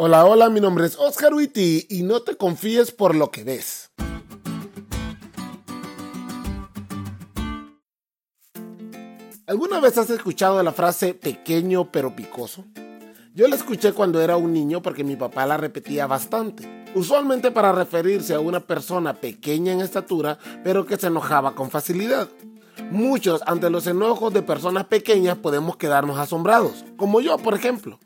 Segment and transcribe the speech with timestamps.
[0.00, 3.90] Hola, hola, mi nombre es Oscar Witty y no te confíes por lo que ves.
[9.48, 12.64] ¿Alguna vez has escuchado la frase pequeño pero picoso?
[13.34, 17.72] Yo la escuché cuando era un niño porque mi papá la repetía bastante, usualmente para
[17.72, 22.28] referirse a una persona pequeña en estatura pero que se enojaba con facilidad.
[22.92, 27.98] Muchos ante los enojos de personas pequeñas podemos quedarnos asombrados, como yo por ejemplo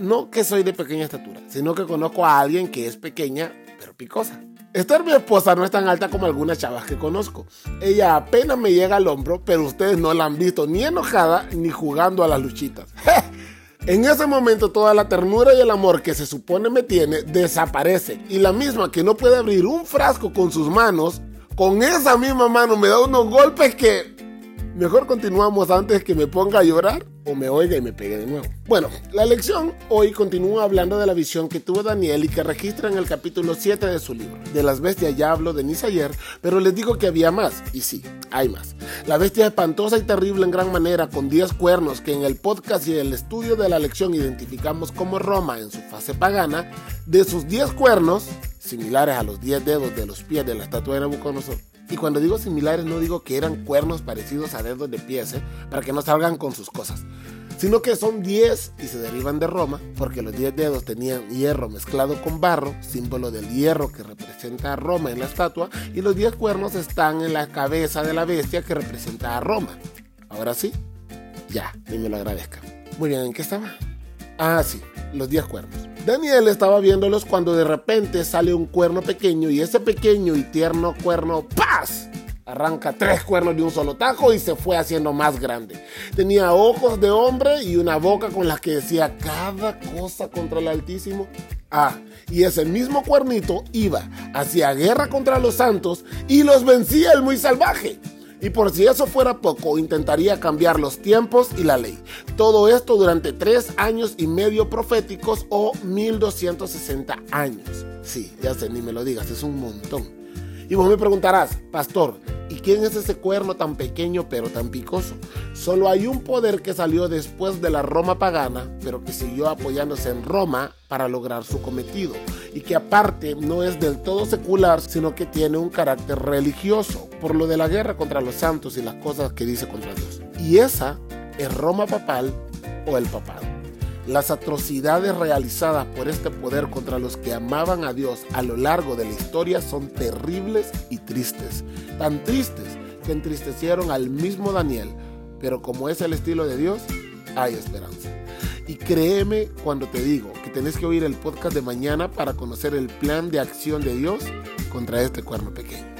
[0.00, 3.94] no que soy de pequeña estatura, sino que conozco a alguien que es pequeña, pero
[3.94, 4.40] picosa.
[4.72, 7.46] Esther, mi esposa, no es tan alta como algunas chavas que conozco.
[7.80, 11.70] Ella apenas me llega al hombro, pero ustedes no la han visto ni enojada ni
[11.70, 12.86] jugando a las luchitas.
[13.86, 18.20] En ese momento toda la ternura y el amor que se supone me tiene desaparece.
[18.28, 21.22] Y la misma que no puede abrir un frasco con sus manos,
[21.56, 24.19] con esa misma mano me da unos golpes que
[24.76, 28.26] Mejor continuamos antes que me ponga a llorar o me oiga y me pegue de
[28.26, 28.46] nuevo.
[28.66, 32.88] Bueno, la lección hoy continúa hablando de la visión que tuvo Daniel y que registra
[32.88, 34.38] en el capítulo 7 de su libro.
[34.54, 37.80] De las bestias ya hablo de Nis ayer, pero les digo que había más, y
[37.80, 38.76] sí, hay más.
[39.06, 42.86] La bestia espantosa y terrible en gran manera, con 10 cuernos que en el podcast
[42.86, 46.70] y el estudio de la lección identificamos como Roma en su fase pagana,
[47.06, 48.28] de sus 10 cuernos,
[48.60, 51.56] similares a los 10 dedos de los pies de la estatua de Nabucodonosor,
[51.90, 55.42] y cuando digo similares no digo que eran cuernos parecidos a dedos de pies, ¿eh?
[55.70, 57.04] para que no salgan con sus cosas,
[57.58, 61.68] sino que son 10 y se derivan de Roma, porque los 10 dedos tenían hierro
[61.68, 66.16] mezclado con barro, símbolo del hierro que representa a Roma en la estatua, y los
[66.16, 69.78] 10 cuernos están en la cabeza de la bestia que representa a Roma.
[70.30, 70.72] Ahora sí,
[71.50, 72.62] ya, ni me lo agradezcan.
[72.98, 73.76] Muy bien, ¿en qué estaba?
[74.38, 74.80] Ah, sí,
[75.12, 75.89] los 10 cuernos.
[76.06, 80.94] Daniel estaba viéndolos cuando de repente sale un cuerno pequeño y ese pequeño y tierno
[81.02, 82.08] cuerno ¡paz!
[82.46, 85.84] Arranca tres cuernos de un solo tajo y se fue haciendo más grande.
[86.16, 90.68] Tenía ojos de hombre y una boca con la que decía cada cosa contra el
[90.68, 91.28] Altísimo.
[91.70, 91.94] Ah,
[92.30, 97.36] y ese mismo cuernito iba hacia guerra contra los santos y los vencía el muy
[97.36, 98.00] salvaje.
[98.42, 101.98] Y por si eso fuera poco, intentaría cambiar los tiempos y la ley.
[102.36, 107.84] Todo esto durante tres años y medio proféticos o 1260 años.
[108.02, 110.20] Sí, ya sé, ni me lo digas, es un montón.
[110.70, 112.14] Y vos me preguntarás, pastor,
[112.48, 115.16] ¿y quién es ese cuerno tan pequeño pero tan picoso?
[115.52, 120.10] Solo hay un poder que salió después de la Roma pagana, pero que siguió apoyándose
[120.10, 122.14] en Roma para lograr su cometido,
[122.54, 127.34] y que aparte no es del todo secular, sino que tiene un carácter religioso, por
[127.34, 130.22] lo de la guerra contra los santos y las cosas que dice contra Dios.
[130.40, 130.98] Y esa
[131.38, 132.32] es Roma papal
[132.86, 133.46] o el papado.
[134.06, 138.96] Las atrocidades realizadas por este poder contra los que amaban a Dios a lo largo
[138.96, 141.64] de la historia son terribles y tristes.
[141.98, 142.66] Tan tristes
[143.04, 144.88] que entristecieron al mismo Daniel.
[145.38, 146.80] Pero como es el estilo de Dios,
[147.36, 148.08] hay esperanza.
[148.66, 152.74] Y créeme cuando te digo que tenés que oír el podcast de mañana para conocer
[152.74, 154.24] el plan de acción de Dios
[154.72, 155.99] contra este cuerno pequeño.